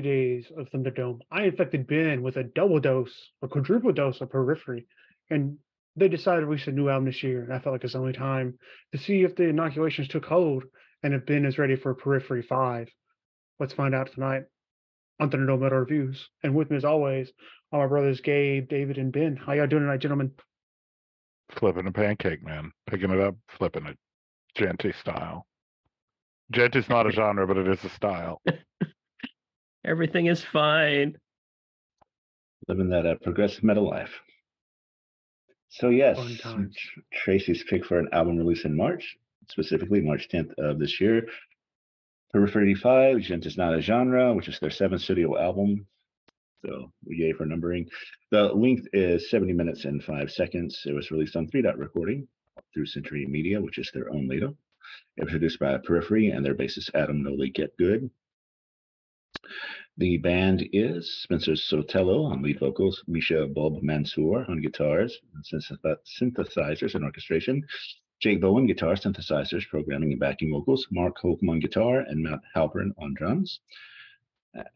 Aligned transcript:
back 0.00 0.06
in 0.06 0.10
the 0.10 0.18
early 0.18 0.36
days 0.36 0.52
of 0.56 0.70
Thunderdome, 0.70 1.20
I 1.30 1.44
infected 1.44 1.86
Ben 1.86 2.22
with 2.22 2.36
a 2.36 2.44
double 2.44 2.80
dose 2.80 3.30
or 3.40 3.48
quadruple 3.48 3.92
dose 3.92 4.20
of 4.20 4.30
Periphery, 4.30 4.86
and 5.30 5.58
they 5.96 6.08
decided 6.08 6.48
we 6.48 6.58
should 6.58 6.74
new 6.74 6.88
album 6.88 7.06
this 7.06 7.22
year. 7.22 7.42
And 7.42 7.52
I 7.52 7.58
felt 7.58 7.74
like 7.74 7.84
it's 7.84 7.92
the 7.94 7.98
only 7.98 8.12
time 8.12 8.58
to 8.92 8.98
see 8.98 9.22
if 9.22 9.36
the 9.36 9.44
inoculations 9.44 10.08
took 10.08 10.24
hold 10.24 10.64
and 11.02 11.14
if 11.14 11.26
Ben 11.26 11.44
is 11.44 11.58
ready 11.58 11.76
for 11.76 11.94
Periphery 11.94 12.42
Five. 12.42 12.88
Let's 13.58 13.74
find 13.74 13.94
out 13.94 14.10
tonight 14.12 14.44
on 15.20 15.30
Thunderdome 15.30 15.60
Metal 15.60 15.78
Reviews. 15.78 16.28
And 16.42 16.54
with 16.54 16.70
me, 16.70 16.76
as 16.76 16.84
always, 16.84 17.32
are 17.72 17.80
my 17.80 17.86
brothers 17.86 18.20
Gabe, 18.20 18.68
David, 18.68 18.98
and 18.98 19.12
Ben. 19.12 19.36
How 19.36 19.52
y'all 19.52 19.66
doing 19.66 19.82
tonight, 19.82 20.00
gentlemen? 20.00 20.32
Flipping 21.50 21.86
a 21.86 21.92
pancake, 21.92 22.42
man. 22.44 22.72
Picking 22.88 23.10
it 23.10 23.20
up, 23.20 23.36
flipping 23.48 23.86
it. 23.86 23.98
Djenty 24.56 24.94
style. 25.00 25.46
Djenty's 26.52 26.88
not 26.88 27.06
a 27.06 27.10
genre, 27.12 27.46
but 27.46 27.56
it 27.58 27.68
is 27.68 27.84
a 27.84 27.88
style. 27.90 28.40
Everything 29.84 30.26
is 30.26 30.44
fine. 30.44 31.16
living 32.68 32.90
that 32.90 33.06
uh, 33.06 33.14
progressive 33.22 33.64
metal 33.64 33.88
life. 33.88 34.20
So 35.70 35.90
yes, 35.90 36.18
Tr- 36.76 37.00
Tracey's 37.12 37.64
pick 37.64 37.84
for 37.84 37.98
an 37.98 38.08
album 38.12 38.36
release 38.38 38.64
in 38.64 38.76
March, 38.76 39.16
specifically 39.48 40.00
March 40.00 40.28
10th 40.28 40.52
of 40.58 40.78
this 40.78 41.00
year. 41.00 41.26
Periphery 42.32 42.74
5, 42.74 43.18
Djent 43.18 43.46
is 43.46 43.56
not 43.56 43.74
a 43.74 43.80
genre, 43.80 44.34
which 44.34 44.48
is 44.48 44.58
their 44.58 44.70
seventh 44.70 45.02
studio 45.02 45.38
album. 45.38 45.86
So 46.64 46.92
we 47.04 47.16
yay 47.16 47.32
for 47.32 47.46
numbering. 47.46 47.88
The 48.30 48.44
length 48.52 48.88
is 48.92 49.30
70 49.30 49.52
minutes 49.52 49.84
and 49.84 50.02
5 50.02 50.30
seconds. 50.30 50.82
It 50.84 50.92
was 50.92 51.10
released 51.10 51.36
on 51.36 51.48
3 51.48 51.62
Dot 51.62 51.78
Recording 51.78 52.26
through 52.74 52.86
Century 52.86 53.24
Media, 53.26 53.60
which 53.60 53.78
is 53.78 53.90
their 53.94 54.10
own 54.10 54.26
label. 54.28 54.56
It 55.16 55.24
was 55.24 55.30
produced 55.30 55.58
by 55.58 55.78
Periphery 55.78 56.30
and 56.30 56.44
their 56.44 56.54
bassist 56.54 56.90
Adam 56.94 57.22
Nolly 57.22 57.52
Getgood. 57.52 58.10
The 59.96 60.18
band 60.18 60.68
is 60.72 61.22
Spencer 61.22 61.52
Sotelo 61.52 62.30
on 62.30 62.42
lead 62.42 62.60
vocals, 62.60 63.02
Misha 63.06 63.46
Bulb 63.46 63.82
Mansoor 63.82 64.44
on 64.48 64.60
guitars, 64.60 65.18
synthesizers 65.52 66.94
and 66.94 67.04
orchestration, 67.04 67.66
Jake 68.20 68.40
Bowen 68.40 68.66
guitar, 68.66 68.94
synthesizers, 68.94 69.68
programming 69.68 70.12
and 70.12 70.20
backing 70.20 70.50
vocals, 70.50 70.86
Mark 70.90 71.18
Holcomb 71.18 71.50
on 71.50 71.60
guitar, 71.60 72.00
and 72.00 72.22
Matt 72.22 72.40
Halpern 72.54 72.90
on 72.98 73.14
drums. 73.14 73.60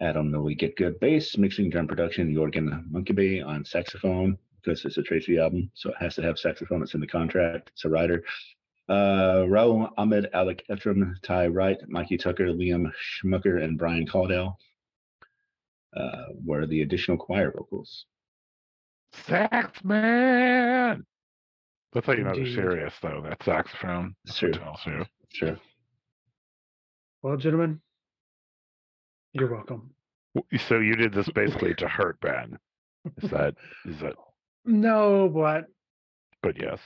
Adam 0.00 0.30
Nolly 0.30 0.55
Getgood 0.55 1.00
bass, 1.00 1.36
mixing 1.36 1.68
drum 1.70 1.88
production, 1.88 2.34
Jorgen 2.34 2.88
Munkeby 2.90 3.44
on 3.44 3.64
saxophone, 3.64 4.38
because 4.62 4.84
it's 4.84 4.98
a 4.98 5.02
Tracey 5.02 5.38
album, 5.38 5.70
so 5.74 5.90
it 5.90 5.96
has 5.98 6.14
to 6.16 6.22
have 6.22 6.38
saxophone. 6.38 6.83
It's 6.83 6.94
in 6.94 7.00
the 7.00 7.06
contract. 7.06 7.70
It's 7.74 7.84
a 7.84 7.88
writer. 7.88 8.22
Uh, 8.88 9.44
Raul 9.47 9.91
Ahmed, 9.97 10.28
Alec 10.34 10.64
Etram, 10.70 11.14
Ty 11.22 11.47
Wright, 11.48 11.78
Mikey 11.88 12.19
Tucker, 12.19 12.48
Liam 12.48 12.91
Schmucker, 13.24 13.62
and 13.62 13.78
Brian 13.78 14.06
Caldell 14.06 14.56
uh, 15.97 16.24
were 16.44 16.66
the 16.66 16.83
additional 16.83 17.16
choir 17.16 17.52
vocals. 17.52 18.06
Sax 19.27 19.84
man. 19.84 21.05
That's 21.92 22.06
how 22.06 22.12
you 22.14 22.24
know 22.24 22.34
they're 22.34 22.47
serious, 22.47 22.94
though. 23.02 23.22
That 23.22 23.42
saxophone. 23.42 24.16
That's 24.24 24.39
Sure. 24.39 24.50
tells 24.52 24.80
you. 24.86 25.05
Sure. 25.28 25.58
Well, 27.22 27.36
gentlemen, 27.36 27.80
you're 29.33 29.52
welcome. 29.52 29.90
So 30.67 30.79
you 30.79 30.96
did 30.96 31.12
this 31.12 31.29
basically 31.29 31.74
to 31.79 31.89
hurt 31.89 32.18
Ben. 32.20 32.58
Is 33.23 33.30
that? 33.30 33.55
Is 33.85 34.01
that? 34.01 34.14
No, 34.64 35.29
but 35.29 35.67
But 36.42 36.56
yes. 36.61 36.79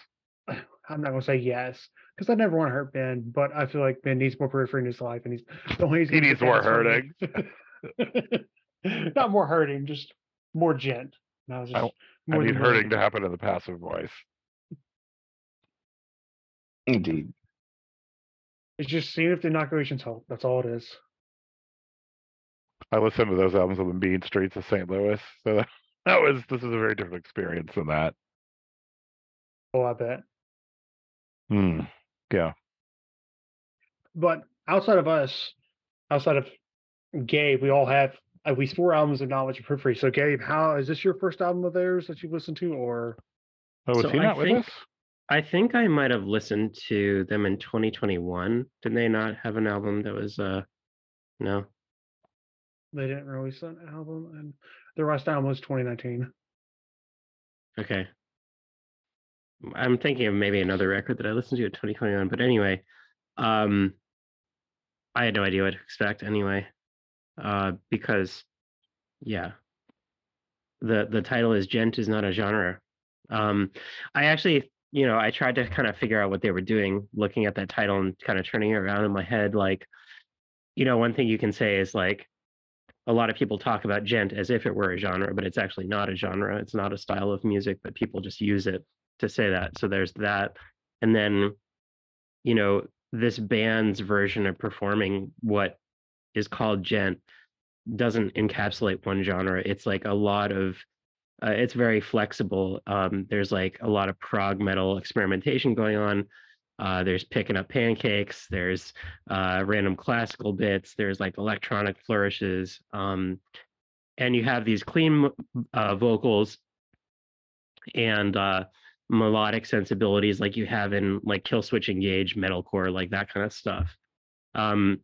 I'm 0.89 1.01
not 1.01 1.11
gonna 1.11 1.23
say 1.23 1.37
yes 1.37 1.89
because 2.17 2.31
I 2.31 2.35
never 2.35 2.57
want 2.57 2.69
to 2.69 2.73
hurt 2.75 2.93
Ben, 2.93 3.25
but 3.35 3.51
I 3.55 3.67
feel 3.67 3.81
like 3.81 4.03
Ben 4.03 4.19
needs 4.19 4.39
more 4.39 4.49
periphery 4.49 4.81
in 4.83 4.87
his 4.87 5.01
life, 5.01 5.23
and 5.25 5.33
he's 5.35 5.43
the 5.79 5.85
only 5.85 6.01
he's 6.01 6.11
He 6.11 6.21
needs 6.21 6.41
more 6.41 6.63
past 6.63 7.05
me. 7.95 8.39
Not 9.17 9.31
more 9.31 9.47
hurting, 9.47 9.87
just 9.87 10.13
more 10.55 10.75
djent. 10.75 11.15
No, 11.49 11.65
just 11.65 11.77
I- 11.77 11.81
I 11.87 11.91
more 12.35 12.43
need 12.45 12.55
hurting 12.57 12.73
willing. 12.75 12.91
to 12.91 12.99
happen 12.99 13.25
in 13.25 13.31
the 13.31 13.39
passive 13.39 13.79
voice. 13.79 14.11
Indeed. 16.87 17.33
It's 18.79 18.89
just 18.91 19.13
seeing 19.13 19.31
if 19.33 19.43
the 19.43 19.49
inoculations 19.49 20.03
help. 20.03 20.25
That's 20.29 20.45
all 20.45 20.61
it 20.61 20.67
is. 20.67 20.87
I 22.93 22.99
listened 22.99 23.31
to 23.31 23.37
those 23.37 23.55
albums 23.55 23.81
on 23.81 23.89
the 23.89 23.95
mean 23.95 24.23
streets 24.23 24.55
of 24.57 24.65
St. 24.67 24.89
Louis, 24.89 25.21
so 25.45 25.57
that, 25.57 25.69
that 26.07 26.21
was 26.21 26.43
this 26.49 26.59
is 26.59 26.67
a 26.67 26.79
very 26.79 26.95
different 26.95 27.25
experience 27.25 27.73
than 27.75 27.87
that. 27.89 28.15
Oh, 29.75 29.83
I 29.83 29.93
bet. 29.95 30.21
Hmm. 31.49 31.81
Yeah. 32.33 32.53
But 34.15 34.43
outside 34.67 34.99
of 34.99 35.07
us, 35.09 35.53
outside 36.11 36.37
of 36.37 36.47
Gabe, 37.27 37.63
we 37.63 37.71
all 37.71 37.87
have 37.87 38.17
at 38.45 38.59
least 38.59 38.77
four 38.77 38.93
albums 38.95 39.21
of 39.21 39.29
knowledge 39.29 39.59
of 39.61 39.67
periphery. 39.67 39.95
So, 39.97 40.11
Gabe, 40.11 40.41
how 40.41 40.77
is 40.77 40.87
this 40.87 41.05
your 41.05 41.15
first 41.15 41.41
album 41.41 41.65
of 41.65 41.73
theirs 41.73 42.07
that 42.07 42.23
you've 42.23 42.33
listened 42.33 42.57
to, 42.59 42.73
or 42.75 43.19
Oh, 43.89 43.93
was 43.95 44.03
So 44.03 44.09
he 44.09 44.19
I 44.19 44.23
not 44.23 44.37
with 44.39 44.47
think- 44.49 44.67
us? 44.67 44.73
I 45.29 45.43
think 45.43 45.75
I 45.75 45.89
might 45.89 46.13
have 46.13 46.23
listened 46.23 46.77
to 46.89 47.25
them 47.25 47.47
in 47.47 47.59
2021. 47.59 48.65
Did 48.83 48.95
they 48.95 49.09
not 49.09 49.35
have 49.43 49.57
an 49.57 49.67
album 49.67 50.03
that 50.03 50.15
was 50.15 50.39
uh 50.39 50.63
no? 51.41 51.67
they 52.93 53.09
didn't 53.09 53.27
release 53.27 53.61
an 53.63 53.77
album? 53.93 54.31
And 54.39 54.55
their 54.97 55.07
last 55.07 55.27
album 55.29 55.47
was 55.47 55.61
2019. 55.61 56.33
Okay. 57.79 58.07
I'm 59.75 59.99
thinking 59.99 60.27
of 60.27 60.35
maybe 60.35 60.61
another 60.61 60.89
record 60.89 61.19
that 61.19 61.27
I 61.27 61.33
listened 61.33 61.59
to 61.59 61.65
in 61.67 61.73
2021, 61.73 62.29
but 62.29 62.41
anyway, 62.41 62.83
um 63.37 63.95
I 65.15 65.25
had 65.25 65.35
no 65.35 65.45
idea 65.45 65.63
what 65.63 65.73
to 65.73 65.81
expect 65.81 66.23
anyway. 66.23 66.67
Uh 67.39 67.73
because 67.91 68.45
yeah. 69.21 69.53
The 70.83 71.07
the 71.11 71.23
title 71.23 71.53
is 71.53 71.67
Djent 71.67 71.99
is 71.99 72.09
not 72.09 72.25
a 72.25 72.33
genre. 72.33 72.81
Um 73.31 73.71
I 74.15 74.27
actually, 74.27 74.71
you 74.93 75.07
know, 75.07 75.19
I 75.19 75.31
tried 75.31 75.57
to 75.57 75.67
kind 75.69 75.89
of 75.89 75.97
figure 75.97 76.21
out 76.21 76.31
what 76.31 76.43
they 76.43 76.51
were 76.51 76.61
doing 76.61 77.09
looking 77.15 77.47
at 77.47 77.55
that 77.57 77.69
title 77.69 77.99
and 78.01 78.19
kind 78.19 78.39
of 78.39 78.47
turning 78.47 78.71
it 78.71 78.75
around 78.75 79.05
in 79.05 79.13
my 79.13 79.23
head 79.23 79.55
like 79.55 79.87
you 80.77 80.85
know, 80.85 80.99
one 80.99 81.15
thing 81.15 81.29
you 81.29 81.39
can 81.39 81.53
say 81.53 81.79
is 81.79 81.95
like 81.95 82.29
a 83.07 83.13
lot 83.13 83.31
of 83.31 83.37
people 83.37 83.59
talk 83.59 83.85
about 83.85 84.05
djent 84.05 84.33
as 84.33 84.51
if 84.51 84.67
it 84.67 84.75
were 84.75 84.93
a 84.93 84.99
genre, 84.99 85.35
but 85.35 85.45
it's 85.45 85.59
actually 85.59 85.87
not 85.87 86.11
a 86.11 86.17
genre. 86.17 86.59
It's 86.59 86.75
not 86.75 86.93
a 86.93 86.99
style 86.99 87.31
of 87.31 87.45
music, 87.45 87.79
but 87.83 87.95
people 87.95 88.21
just 88.21 88.41
use 88.41 88.67
it 88.67 88.85
to 89.19 89.29
say 89.29 89.51
that. 89.51 89.79
So 89.79 89.89
there's 89.89 90.13
that. 90.15 90.57
And 91.03 91.15
then, 91.15 91.55
you 92.45 92.55
know, 92.55 92.87
this 93.13 93.39
band's 93.39 94.01
version 94.01 94.47
of 94.47 94.59
performing 94.59 95.33
what 95.41 95.79
is 96.35 96.49
called 96.49 96.83
djent 96.83 97.19
doesn't 97.95 98.35
encapsulate 98.35 99.05
one 99.07 99.23
genre. 99.23 99.63
It's 99.65 99.87
like 99.87 100.05
a 100.05 100.13
lot 100.13 100.53
of, 100.53 100.77
uh, 101.43 101.51
it's 101.51 101.75
very 101.75 102.01
flexible. 102.01 102.81
Um, 102.87 103.27
there's 103.31 103.53
like 103.53 103.79
a 103.83 103.89
lot 103.89 104.09
of 104.09 104.19
prog 104.19 104.61
metal 104.61 104.99
experimentation 104.99 105.75
going 105.75 105.97
on. 105.97 106.27
Uh, 106.79 107.03
there's 107.05 107.25
picking 107.25 107.57
up 107.57 107.69
pancakes. 107.69 108.47
There's 108.51 108.93
uh, 109.31 109.63
random 109.65 109.97
classical 109.97 110.53
bits. 110.53 110.95
There's 110.97 111.21
like 111.21 111.39
electronic 111.39 111.97
flourishes, 112.05 112.81
um, 112.93 113.41
and 114.19 114.37
you 114.37 114.45
have 114.45 114.65
these 114.65 114.83
clean 114.83 115.31
uh, 115.73 115.95
vocals 115.95 116.59
and 117.95 118.37
uh, 118.37 118.65
melodic 119.09 119.67
sensibilities 119.67 120.41
like 120.41 120.57
you 120.57 120.67
have 120.67 120.93
in 120.93 121.21
like 121.25 121.45
Killswitch 121.45 121.89
Engage, 121.89 122.37
metalcore, 122.37 122.93
like 122.93 123.11
that 123.11 123.33
kind 123.33 123.47
of 123.47 123.53
stuff. 123.53 123.97
Um, 124.55 125.01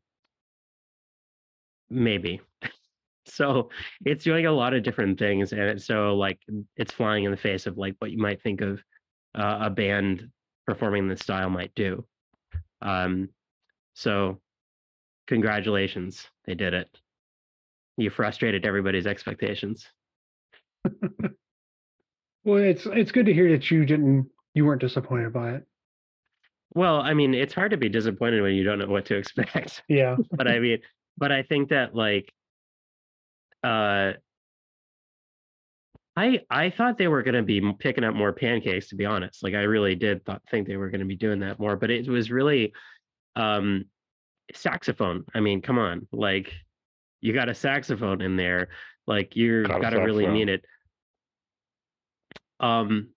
maybe. 1.91 2.41
so 3.27 3.71
it's 4.05 4.25
doing 4.25 4.47
a 4.47 4.53
lot 4.53 4.75
of 4.75 4.83
different 4.83 5.19
things, 5.19 5.53
and 5.53 5.61
it's 5.63 5.87
so 5.87 6.17
like 6.17 6.41
it's 6.77 6.93
flying 6.93 7.25
in 7.25 7.31
the 7.31 7.37
face 7.37 7.67
of 7.67 7.79
like 7.79 7.95
what 7.99 8.11
you 8.11 8.19
might 8.19 8.43
think 8.43 8.61
of 8.61 8.81
uh, 9.35 9.59
a 9.63 9.71
band 9.71 10.29
performing 10.67 11.09
this 11.09 11.21
style 11.21 11.51
might 11.51 11.75
do. 11.75 12.05
Um, 12.81 13.29
so 13.95 14.41
congratulations, 15.27 16.27
they 16.47 16.55
did 16.55 16.75
it. 16.75 16.89
You 17.97 18.11
frustrated 18.11 18.65
everybody's 18.65 19.07
expectations. 19.07 19.87
Well, 22.45 22.59
it's 22.59 22.87
it's 22.87 23.13
good 23.13 23.27
to 23.27 23.35
hear 23.35 23.51
that 23.51 23.71
you 23.71 23.85
didn't 23.85 24.29
you 24.55 24.65
weren't 24.65 24.81
disappointed 24.81 25.33
by 25.33 25.55
it. 25.55 25.67
Well, 26.75 27.01
I 27.01 27.15
mean, 27.15 27.35
it's 27.35 27.55
hard 27.55 27.73
to 27.73 27.77
be 27.77 27.89
disappointed 27.89 28.43
when 28.43 28.55
you 28.55 28.65
don't 28.65 28.79
know 28.79 28.87
what 28.87 29.07
to 29.07 29.17
expect. 29.17 29.83
Yeah. 29.89 30.17
but 30.31 30.49
I 30.49 30.59
mean, 30.59 30.79
but 31.17 31.31
I 31.31 31.43
think 31.43 31.69
that 31.69 31.95
like, 31.95 32.33
uh, 33.63 34.13
I 36.17 36.41
I 36.51 36.71
thought 36.71 36.99
they 36.99 37.09
were 37.09 37.23
going 37.23 37.35
to 37.35 37.43
be 37.43 37.61
picking 37.79 38.05
up 38.05 38.15
more 38.15 38.33
pancakes. 38.33 38.89
To 38.89 38.97
be 38.97 39.07
honest, 39.07 39.43
like 39.43 39.55
I 39.55 39.63
really 39.63 39.95
did 39.95 40.25
thought, 40.25 40.43
think 40.51 40.67
they 40.67 40.77
were 40.77 40.91
going 40.91 41.01
to 41.01 41.07
be 41.07 41.17
doing 41.17 41.41
that 41.41 41.59
more. 41.59 41.77
But 41.77 41.91
it 41.91 42.09
was 42.09 42.31
really, 42.31 42.73
um, 43.37 43.85
saxophone. 44.55 45.25
I 45.35 45.41
mean, 45.41 45.63
come 45.63 45.79
on, 45.79 46.07
like 46.13 46.53
you 47.21 47.33
got 47.33 47.49
a 47.49 47.55
saxophone 47.55 48.21
in 48.21 48.37
there, 48.37 48.69
like 49.07 49.37
you're 49.37 49.65
got 49.65 49.91
to 49.91 50.01
really 50.01 50.27
mean 50.27 50.49
it. 50.49 50.65
Um, 52.63 53.11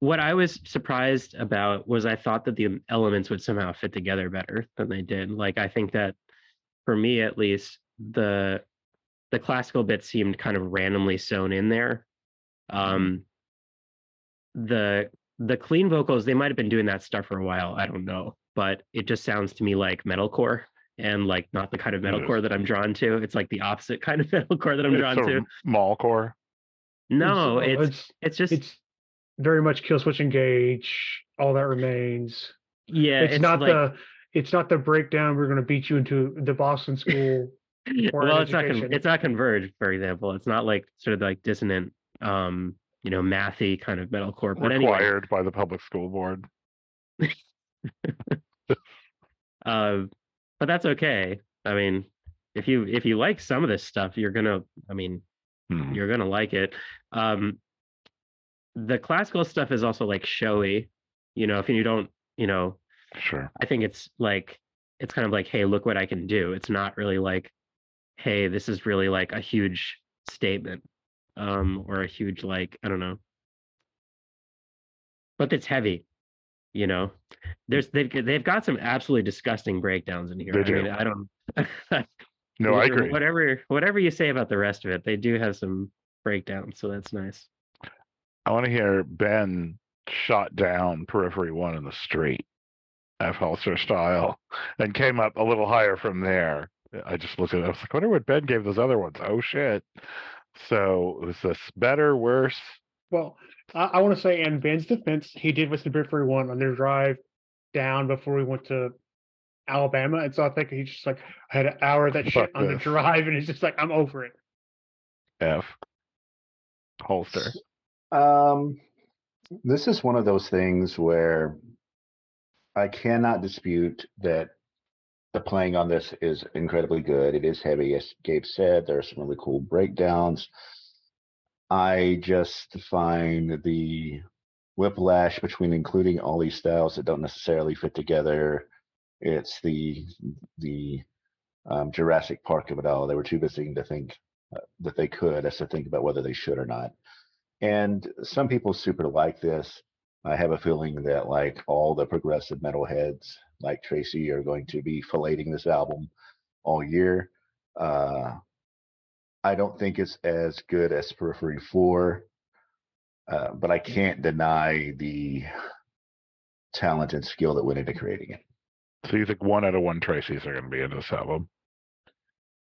what 0.00 0.20
I 0.20 0.34
was 0.34 0.60
surprised 0.64 1.34
about 1.34 1.88
was 1.88 2.06
I 2.06 2.16
thought 2.16 2.44
that 2.44 2.56
the 2.56 2.80
elements 2.88 3.30
would 3.30 3.42
somehow 3.42 3.72
fit 3.72 3.92
together 3.92 4.28
better 4.30 4.66
than 4.76 4.88
they 4.88 5.02
did. 5.02 5.30
Like 5.30 5.58
I 5.58 5.68
think 5.68 5.92
that 5.92 6.14
for 6.84 6.96
me 6.96 7.22
at 7.22 7.38
least, 7.38 7.78
the 7.98 8.62
the 9.30 9.38
classical 9.38 9.82
bit 9.82 10.04
seemed 10.04 10.38
kind 10.38 10.56
of 10.56 10.72
randomly 10.72 11.18
sewn 11.18 11.52
in 11.52 11.68
there. 11.68 12.06
Um, 12.70 13.22
the 14.54 15.10
the 15.38 15.56
clean 15.56 15.88
vocals 15.88 16.24
they 16.24 16.34
might 16.34 16.50
have 16.50 16.56
been 16.56 16.68
doing 16.68 16.86
that 16.86 17.02
stuff 17.02 17.26
for 17.26 17.38
a 17.38 17.44
while. 17.44 17.74
I 17.76 17.86
don't 17.86 18.04
know, 18.04 18.36
but 18.54 18.82
it 18.92 19.06
just 19.06 19.24
sounds 19.24 19.52
to 19.54 19.64
me 19.64 19.74
like 19.74 20.04
metalcore 20.04 20.62
and 20.98 21.26
like 21.26 21.48
not 21.52 21.70
the 21.70 21.78
kind 21.78 21.96
of 21.96 22.02
metalcore 22.02 22.42
that 22.42 22.52
I'm 22.52 22.64
drawn 22.64 22.94
to. 22.94 23.16
It's 23.16 23.34
like 23.34 23.48
the 23.48 23.62
opposite 23.62 24.00
kind 24.08 24.20
of 24.20 24.28
metalcore 24.28 24.76
that 24.76 24.86
I'm 24.86 24.94
It's 24.94 25.00
drawn 25.00 25.16
to. 25.16 25.40
Mallcore. 25.66 26.32
No, 27.10 27.58
uh, 27.58 27.62
it's 27.62 28.10
it's 28.22 28.36
just 28.36 28.52
it's 28.52 28.78
very 29.38 29.62
much 29.62 29.82
Killswitch 29.82 30.20
Engage. 30.20 31.22
All 31.38 31.54
that 31.54 31.66
remains. 31.66 32.52
yeah, 32.86 33.20
it's, 33.20 33.40
not 33.40 33.60
like, 33.60 33.72
the 33.72 33.94
it's 34.32 34.52
not 34.52 34.68
the 34.68 34.78
breakdown. 34.78 35.36
We're 35.36 35.46
going 35.46 35.56
to 35.56 35.62
beat 35.62 35.90
you 35.90 35.96
into 35.96 36.34
the 36.42 36.54
Boston 36.54 36.96
school. 36.96 37.50
well, 38.12 38.40
it's 38.40 38.52
not 38.52 38.66
con- 38.66 38.88
it's 38.92 39.04
not 39.04 39.20
converged, 39.20 39.72
for 39.78 39.92
example. 39.92 40.32
It's 40.32 40.46
not 40.46 40.64
like 40.64 40.84
sort 40.98 41.14
of 41.14 41.20
like 41.20 41.42
dissonant, 41.42 41.92
um, 42.20 42.74
you 43.02 43.10
know, 43.10 43.20
mathy 43.22 43.80
kind 43.80 44.00
of 44.00 44.08
metalcore. 44.10 44.58
But 44.58 44.72
anyway, 44.72 44.92
required 44.92 45.28
by 45.28 45.42
the 45.42 45.52
public 45.52 45.80
school 45.82 46.08
board. 46.08 46.44
uh, 49.66 50.02
but 50.60 50.66
that's 50.66 50.86
okay. 50.86 51.40
I 51.64 51.74
mean, 51.74 52.04
if 52.54 52.68
you 52.68 52.84
if 52.84 53.04
you 53.04 53.18
like 53.18 53.40
some 53.40 53.64
of 53.64 53.68
this 53.68 53.84
stuff, 53.84 54.16
you're 54.16 54.30
gonna. 54.30 54.60
I 54.88 54.94
mean, 54.94 55.22
Hmm. 55.70 55.94
you're 55.94 56.08
gonna 56.08 56.28
like 56.28 56.52
it. 56.52 56.74
Um, 57.12 57.58
the 58.76 58.98
classical 58.98 59.44
stuff 59.44 59.72
is 59.72 59.84
also 59.84 60.06
like 60.06 60.26
showy. 60.26 60.90
You 61.34 61.46
know, 61.46 61.58
if 61.58 61.68
you 61.68 61.82
don't, 61.82 62.10
you 62.36 62.46
know, 62.46 62.78
Sure. 63.18 63.50
I 63.60 63.66
think 63.66 63.84
it's 63.84 64.08
like 64.18 64.58
it's 65.00 65.14
kind 65.14 65.26
of 65.26 65.32
like, 65.32 65.46
hey, 65.46 65.64
look 65.64 65.86
what 65.86 65.96
I 65.96 66.06
can 66.06 66.26
do. 66.26 66.52
It's 66.52 66.70
not 66.70 66.96
really 66.96 67.18
like, 67.18 67.52
hey, 68.16 68.48
this 68.48 68.68
is 68.68 68.86
really 68.86 69.08
like 69.08 69.32
a 69.32 69.40
huge 69.40 69.98
statement, 70.30 70.82
um, 71.36 71.84
or 71.86 72.02
a 72.02 72.06
huge 72.06 72.42
like 72.44 72.78
I 72.82 72.88
don't 72.88 73.00
know. 73.00 73.18
But 75.38 75.52
it's 75.52 75.66
heavy, 75.66 76.06
you 76.72 76.86
know. 76.86 77.10
There's 77.68 77.88
they've 77.90 78.10
they've 78.10 78.44
got 78.44 78.64
some 78.64 78.78
absolutely 78.78 79.22
disgusting 79.24 79.80
breakdowns 79.80 80.30
in 80.30 80.40
here. 80.40 80.52
They 80.52 80.60
I 80.60 80.62
do. 80.62 80.82
mean, 80.82 80.92
I 80.92 81.04
don't. 81.04 81.28
No, 82.60 82.74
I 82.74 82.84
agree. 82.84 83.10
Whatever 83.10 83.60
whatever 83.66 83.98
you 83.98 84.12
say 84.12 84.28
about 84.28 84.48
the 84.48 84.56
rest 84.56 84.84
of 84.84 84.92
it, 84.92 85.02
they 85.04 85.16
do 85.16 85.40
have 85.40 85.56
some 85.56 85.90
breakdowns, 86.22 86.78
so 86.78 86.88
that's 86.88 87.12
nice. 87.12 87.48
I 88.46 88.52
want 88.52 88.66
to 88.66 88.70
hear 88.70 89.04
Ben 89.04 89.78
shot 90.08 90.54
down 90.54 91.06
Periphery 91.06 91.52
One 91.52 91.76
in 91.76 91.84
the 91.84 91.92
street, 91.92 92.44
F 93.20 93.36
Holster 93.36 93.76
style, 93.76 94.38
and 94.78 94.94
came 94.94 95.20
up 95.20 95.36
a 95.36 95.42
little 95.42 95.66
higher 95.66 95.96
from 95.96 96.20
there. 96.20 96.70
I 97.06 97.16
just 97.16 97.38
looked 97.38 97.54
at 97.54 97.60
it. 97.60 97.64
I 97.64 97.68
was 97.68 97.78
like, 97.78 97.94
I 97.94 97.96
wonder 97.96 98.08
what 98.10 98.26
Ben 98.26 98.44
gave 98.44 98.64
those 98.64 98.78
other 98.78 98.98
ones. 98.98 99.16
Oh 99.20 99.40
shit! 99.40 99.82
So 100.68 101.18
was 101.22 101.36
this 101.42 101.58
better, 101.76 102.16
worse? 102.16 102.58
Well, 103.10 103.36
I, 103.74 103.84
I 103.84 104.00
want 104.00 104.14
to 104.14 104.20
say, 104.20 104.42
in 104.42 104.60
Ben's 104.60 104.86
defense, 104.86 105.30
he 105.32 105.52
did 105.52 105.70
with 105.70 105.82
the 105.82 105.90
Periphery 105.90 106.26
one 106.26 106.50
on 106.50 106.58
their 106.58 106.74
drive 106.74 107.16
down 107.72 108.06
before 108.06 108.34
we 108.34 108.44
went 108.44 108.66
to 108.66 108.90
Alabama, 109.66 110.18
and 110.18 110.34
so 110.34 110.44
I 110.44 110.50
think 110.50 110.68
he's 110.70 110.90
just 110.90 111.06
like 111.06 111.18
I 111.52 111.56
had 111.56 111.66
an 111.66 111.78
hour 111.80 112.08
of 112.08 112.14
that 112.14 112.26
shit 112.26 112.34
Fuck 112.34 112.50
on 112.54 112.66
the 112.68 112.76
drive, 112.76 113.26
and 113.26 113.36
he's 113.36 113.46
just 113.46 113.62
like, 113.62 113.74
I'm 113.78 113.90
over 113.90 114.24
it. 114.24 114.32
F 115.40 115.64
holster. 117.02 117.40
Um, 118.14 118.80
this 119.64 119.88
is 119.88 120.04
one 120.04 120.14
of 120.14 120.24
those 120.24 120.48
things 120.48 120.96
where 120.96 121.56
I 122.76 122.86
cannot 122.86 123.42
dispute 123.42 124.06
that 124.18 124.50
the 125.32 125.40
playing 125.40 125.74
on 125.74 125.88
this 125.88 126.14
is 126.22 126.44
incredibly 126.54 127.00
good. 127.00 127.34
It 127.34 127.44
is 127.44 127.60
heavy, 127.60 127.94
as 127.96 128.14
Gabe 128.22 128.44
said. 128.44 128.86
There 128.86 128.98
are 128.98 129.02
some 129.02 129.24
really 129.24 129.36
cool 129.40 129.60
breakdowns. 129.60 130.48
I 131.70 132.20
just 132.22 132.76
find 132.88 133.60
the 133.64 134.20
whiplash 134.76 135.40
between 135.40 135.72
including 135.72 136.20
all 136.20 136.38
these 136.38 136.54
styles 136.54 136.94
that 136.94 137.06
don't 137.06 137.20
necessarily 137.20 137.74
fit 137.74 137.96
together. 137.96 138.68
It's 139.20 139.60
the 139.62 140.06
the 140.58 141.00
um, 141.68 141.90
Jurassic 141.90 142.44
Park 142.44 142.70
of 142.70 142.78
it 142.78 142.86
all. 142.86 143.08
They 143.08 143.16
were 143.16 143.24
too 143.24 143.40
busy 143.40 143.74
to 143.74 143.82
think 143.82 144.14
uh, 144.54 144.60
that 144.80 144.96
they 144.96 145.08
could 145.08 145.46
as 145.46 145.56
to 145.56 145.66
think 145.66 145.88
about 145.88 146.04
whether 146.04 146.22
they 146.22 146.32
should 146.32 146.58
or 146.58 146.66
not. 146.66 146.92
And 147.60 148.06
some 148.22 148.48
people 148.48 148.72
super 148.72 149.08
like 149.08 149.40
this. 149.40 149.82
I 150.24 150.36
have 150.36 150.52
a 150.52 150.58
feeling 150.58 151.02
that 151.02 151.28
like 151.28 151.62
all 151.66 151.94
the 151.94 152.06
progressive 152.06 152.62
metal 152.62 152.84
heads 152.84 153.36
like 153.60 153.82
Tracey 153.82 154.30
are 154.30 154.42
going 154.42 154.66
to 154.66 154.82
be 154.82 155.02
filleting 155.02 155.52
this 155.52 155.66
album 155.66 156.10
all 156.64 156.82
year. 156.82 157.30
Uh, 157.78 158.32
I 159.42 159.54
don't 159.54 159.78
think 159.78 159.98
it's 159.98 160.16
as 160.24 160.58
good 160.68 160.92
as 160.92 161.12
Periphery 161.12 161.58
4, 161.70 162.24
uh, 163.30 163.52
but 163.52 163.70
I 163.70 163.78
can't 163.78 164.22
deny 164.22 164.92
the 164.96 165.44
talent 166.72 167.12
and 167.12 167.24
skill 167.24 167.54
that 167.54 167.64
went 167.64 167.78
into 167.78 167.92
creating 167.92 168.30
it. 168.30 168.40
So 169.10 169.16
you 169.16 169.26
think 169.26 169.42
one 169.42 169.64
out 169.64 169.74
of 169.74 169.82
one 169.82 170.00
Tracey's 170.00 170.46
are 170.46 170.52
going 170.52 170.64
to 170.64 170.70
be 170.70 170.80
in 170.80 170.90
this 170.90 171.12
album? 171.12 171.48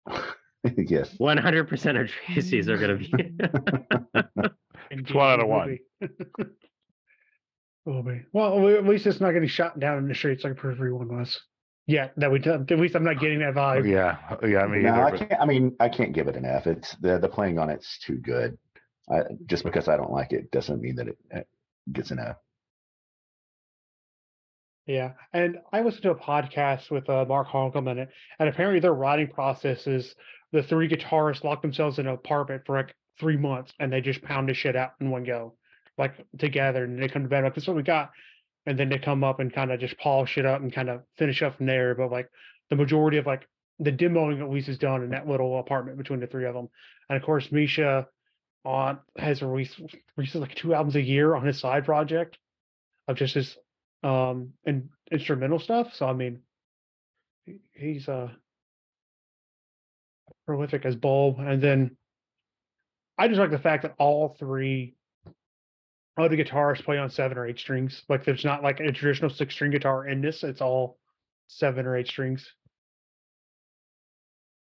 yes. 0.77 1.15
One 1.19 1.37
hundred 1.37 1.69
percent 1.69 1.99
of 1.99 2.09
Tracey's 2.09 2.69
are 2.69 2.79
gonna 2.79 2.97
be. 2.97 3.13
Indeed, 4.91 5.15
one 5.15 5.29
out 5.29 5.41
of 5.41 5.49
one. 5.49 5.79
be. 6.01 6.09
will 7.85 8.03
be. 8.03 8.23
Well, 8.33 8.69
at 8.77 8.85
least 8.85 9.07
it's 9.07 9.21
not 9.21 9.33
getting 9.33 9.49
shot 9.49 9.79
down 9.79 9.99
in 9.99 10.09
the 10.09 10.15
streets 10.15 10.45
like 10.45 10.57
Periphery 10.57 10.93
one 10.93 11.09
was. 11.17 11.41
Yeah, 11.87 12.09
that 12.19 12.31
we 12.31 12.41
at 12.41 12.71
least 12.71 12.95
I'm 12.95 13.05
not 13.05 13.19
getting 13.19 13.41
that 13.41 13.55
vibe. 13.55 13.89
Yeah, 13.91 14.17
yeah. 14.47 14.61
I 14.61 14.67
mean, 14.69 14.83
no, 14.83 14.93
either, 14.93 15.03
I 15.03 15.11
but- 15.11 15.19
can't. 15.29 15.41
I 15.41 15.47
mean, 15.47 15.77
I 15.81 15.89
can't 15.89 16.13
give 16.13 16.29
it 16.29 16.37
an 16.37 16.45
F. 16.45 16.67
It's 16.67 16.95
the 16.97 17.19
the 17.19 17.29
playing 17.29 17.59
on 17.59 17.71
it's 17.71 17.99
too 17.99 18.17
good. 18.17 18.57
I, 19.11 19.23
just 19.47 19.65
because 19.65 19.89
I 19.89 19.97
don't 19.97 20.13
like 20.13 20.33
it 20.33 20.51
doesn't 20.53 20.81
mean 20.81 20.97
that 20.97 21.09
it, 21.09 21.19
it 21.31 21.49
gets 21.93 22.13
an 22.13 22.21
F. 22.21 22.37
Yeah, 24.87 25.13
and 25.33 25.59
I 25.73 25.83
listened 25.83 26.03
to 26.05 26.11
a 26.11 26.15
podcast 26.17 26.91
with 26.91 27.09
uh, 27.09 27.25
Mark 27.29 27.47
Holcomb 27.49 27.89
in 27.89 27.99
it, 27.99 28.09
and 28.39 28.49
apparently 28.49 28.81
their 28.81 28.95
writing 28.95 29.29
process 29.29 29.87
is 29.87 30.15
the 30.53 30.63
three 30.63 30.89
guitarists 30.89 31.45
lock 31.45 31.63
themselves 31.63 31.99
in 31.99 32.07
an 32.07 32.15
apartment 32.15 32.63
for 32.67 32.77
like 32.77 32.95
three 33.19 33.37
months, 33.37 33.73
and 33.79 33.93
they 33.93 34.01
just 34.01 34.23
pound 34.23 34.49
the 34.49 34.55
shit 34.55 34.77
out 34.77 34.93
in 35.01 35.11
one 35.11 35.25
go, 35.25 35.55
like 35.99 36.15
together, 36.39 36.85
and 36.85 37.01
they 37.01 37.09
come 37.09 37.23
to 37.23 37.29
bed 37.29 37.45
like 37.45 37.55
this 37.55 37.65
is 37.65 37.69
what 37.69 37.77
we 37.77 37.83
got, 37.83 38.11
and 38.67 38.79
then 38.79 38.89
they 38.89 38.99
come 38.99 39.25
up 39.25 39.41
and 39.41 39.53
kind 39.53 39.71
of 39.73 39.81
just 39.81 39.99
polish 39.99 40.39
it 40.39 40.47
up 40.47 40.61
and 40.61 40.73
kind 40.73 40.89
of 40.89 41.03
finish 41.19 41.43
up 41.43 41.57
from 41.57 41.67
there. 41.67 41.95
But 41.95 42.11
like 42.11 42.29
the 42.71 42.77
majority 42.77 43.19
of 43.19 43.27
like 43.27 43.47
the 43.79 43.93
demoing 43.93 44.41
at 44.41 44.51
least 44.51 44.69
is 44.69 44.79
done 44.79 45.03
in 45.03 45.11
that 45.11 45.27
little 45.27 45.59
apartment 45.59 45.99
between 45.99 46.21
the 46.21 46.27
three 46.27 46.47
of 46.47 46.55
them, 46.55 46.69
and 47.09 47.17
of 47.17 47.23
course 47.23 47.51
Misha 47.51 48.07
on 48.65 48.99
has 49.17 49.43
released 49.43 49.81
releases 50.17 50.41
like 50.41 50.55
two 50.55 50.75
albums 50.75 50.97
a 50.97 51.03
year 51.03 51.35
on 51.35 51.47
his 51.47 51.59
side 51.59 51.85
project 51.85 52.37
of 53.09 53.17
just 53.17 53.35
his 53.35 53.57
um 54.03 54.53
and 54.65 54.91
instrumental 55.11 55.59
stuff. 55.59 55.95
So 55.95 56.07
I 56.07 56.13
mean, 56.13 56.41
he's 57.73 58.09
uh 58.09 58.29
prolific 60.47 60.85
as 60.85 60.97
Bulb, 60.97 61.39
and 61.39 61.63
then 61.63 61.97
I 63.21 63.29
just 63.29 63.39
like 63.39 63.51
the 63.51 63.59
fact 63.59 63.83
that 63.83 63.95
all 63.99 64.35
three 64.39 64.95
other 66.17 66.37
guitarists 66.37 66.83
play 66.83 66.97
on 66.97 67.11
seven 67.11 67.37
or 67.37 67.47
eight 67.47 67.59
strings. 67.59 68.03
Like 68.09 68.25
there's 68.25 68.47
not 68.47 68.63
like 68.63 68.81
a 68.81 68.91
traditional 68.93 69.29
six 69.29 69.53
string 69.55 69.71
guitar 69.71 70.09
in 70.09 70.23
this; 70.23 70.43
it's 70.43 70.63
all 70.63 70.99
seven 71.49 71.85
or 71.85 71.99
eight 71.99 72.09
strings. 72.09 72.51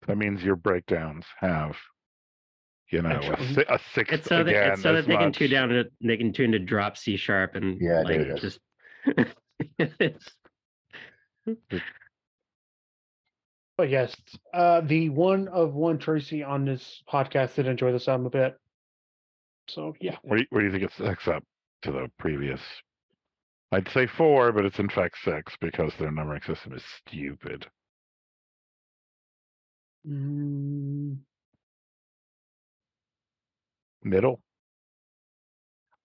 that 0.08 0.18
means 0.18 0.44
your 0.44 0.58
breakdowns 0.58 1.24
have, 1.40 1.78
you 2.92 3.02
know, 3.02 3.12
a, 3.12 3.20
mm-hmm. 3.20 3.54
si- 3.54 3.66
a 3.70 3.80
sixth 3.94 4.14
It's 4.14 4.28
so 4.28 4.44
that 4.44 4.74
it's 4.74 4.82
so 4.82 4.92
that 4.92 5.08
they 5.08 5.16
can 5.16 5.32
tune 5.32 5.50
down 5.50 5.70
to 5.70 5.86
they 6.02 6.18
can 6.18 6.34
tune 6.34 6.52
to 6.52 6.60
drop 6.60 6.98
C 6.98 7.16
sharp 7.16 7.56
and 7.56 7.80
Yeah, 7.80 8.00
like 8.00 8.08
there 8.08 8.22
it 8.22 8.28
is. 8.30 8.42
just 8.42 8.60
it's 9.80 10.36
But 13.78 13.90
yes, 13.90 14.16
uh, 14.54 14.82
the 14.82 15.10
one 15.10 15.48
of 15.48 15.74
one 15.74 15.98
Tracey 15.98 16.44
on 16.44 16.66
this 16.66 17.02
podcast 17.12 17.56
did 17.56 17.66
enjoy 17.68 17.92
this 17.92 18.08
album 18.08 18.28
a 18.28 18.30
bit. 18.30 18.58
So 19.68 19.94
yeah, 20.00 20.18
What 20.22 20.36
do 20.36 20.42
you, 20.42 20.48
what 20.50 20.60
do 20.60 20.66
you 20.66 20.72
think 20.72 20.84
it 20.84 20.92
stacks 20.94 21.28
up 21.28 21.44
to 21.84 21.92
the 21.92 22.12
previous? 22.20 22.62
I'd 23.72 23.90
say 23.90 24.06
four, 24.06 24.52
but 24.52 24.66
it's 24.66 24.78
in 24.78 24.90
fact 24.90 25.18
six 25.24 25.56
because 25.60 25.94
their 25.98 26.12
numbering 26.12 26.42
system 26.44 26.74
is 26.74 26.84
stupid. 27.08 27.66
Mm, 30.08 31.18
Middle. 34.04 34.42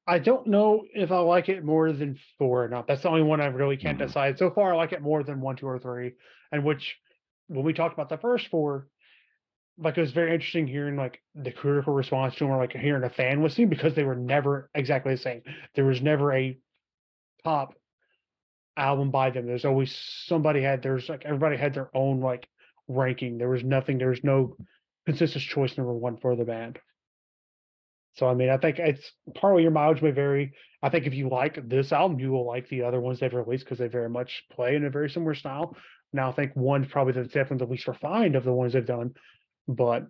I 0.06 0.18
don't 0.18 0.46
know 0.46 0.86
if 0.94 1.12
I 1.12 1.18
like 1.18 1.50
it 1.50 1.62
more 1.62 1.92
than 1.92 2.18
four 2.38 2.64
or 2.64 2.68
not. 2.68 2.86
That's 2.86 3.02
the 3.02 3.10
only 3.10 3.22
one 3.22 3.42
I 3.42 3.46
really 3.46 3.76
can't 3.76 3.98
Mhm. 3.98 4.06
decide. 4.06 4.38
So 4.38 4.50
far, 4.50 4.72
I 4.72 4.76
like 4.76 4.92
it 4.94 5.02
more 5.02 5.22
than 5.22 5.40
one, 5.42 5.56
two, 5.56 5.66
or 5.66 5.78
three. 5.78 6.14
And 6.50 6.64
which, 6.64 6.98
when 7.48 7.64
we 7.64 7.72
talked 7.72 7.94
about 7.94 8.08
the 8.08 8.18
first 8.18 8.48
four, 8.48 8.86
like 9.78 9.96
it 9.96 10.00
was 10.00 10.12
very 10.12 10.32
interesting 10.32 10.66
hearing 10.66 10.96
like 10.96 11.20
the 11.34 11.52
critical 11.52 11.92
response 11.92 12.34
to 12.34 12.44
them, 12.44 12.50
or 12.52 12.58
like 12.58 12.72
hearing 12.72 13.04
a 13.04 13.10
fan 13.10 13.42
listening 13.42 13.68
because 13.68 13.94
they 13.94 14.04
were 14.04 14.16
never 14.16 14.70
exactly 14.74 15.14
the 15.14 15.20
same. 15.20 15.42
There 15.74 15.84
was 15.84 16.02
never 16.02 16.32
a 16.32 16.58
top 17.44 17.74
album 18.76 19.10
by 19.10 19.30
them. 19.30 19.46
There's 19.46 19.64
always 19.64 19.96
somebody 20.26 20.62
had 20.62 20.82
there's 20.82 21.08
like 21.08 21.24
everybody 21.24 21.56
had 21.56 21.74
their 21.74 21.90
own 21.94 22.20
like 22.20 22.48
ranking. 22.88 23.38
There 23.38 23.48
was 23.48 23.64
nothing. 23.64 23.98
There 23.98 24.10
was 24.10 24.24
no 24.24 24.56
consensus 25.06 25.42
choice 25.42 25.76
number 25.76 25.92
one 25.92 26.16
for 26.16 26.36
the 26.36 26.44
band. 26.44 26.78
So 28.16 28.26
I 28.26 28.34
mean, 28.34 28.50
I 28.50 28.56
think 28.56 28.78
it's 28.78 29.12
part 29.26 29.42
partly 29.42 29.62
your 29.62 29.70
mileage 29.70 30.02
may 30.02 30.10
vary. 30.10 30.54
I 30.82 30.90
think 30.90 31.06
if 31.06 31.14
you 31.14 31.28
like 31.28 31.68
this 31.68 31.92
album, 31.92 32.18
you 32.18 32.30
will 32.30 32.46
like 32.46 32.68
the 32.68 32.82
other 32.82 33.00
ones 33.00 33.20
they've 33.20 33.32
released 33.32 33.64
because 33.64 33.78
they 33.78 33.88
very 33.88 34.10
much 34.10 34.44
play 34.52 34.74
in 34.74 34.84
a 34.84 34.90
very 34.90 35.08
similar 35.08 35.34
style. 35.34 35.76
Now 36.12 36.30
I 36.30 36.32
think 36.32 36.56
one's 36.56 36.88
probably 36.88 37.12
the 37.14 37.24
definitely 37.24 37.66
the 37.66 37.72
least 37.72 37.88
refined 37.88 38.34
of 38.36 38.44
the 38.44 38.52
ones 38.52 38.72
they've 38.72 38.84
done, 38.84 39.14
but 39.66 40.06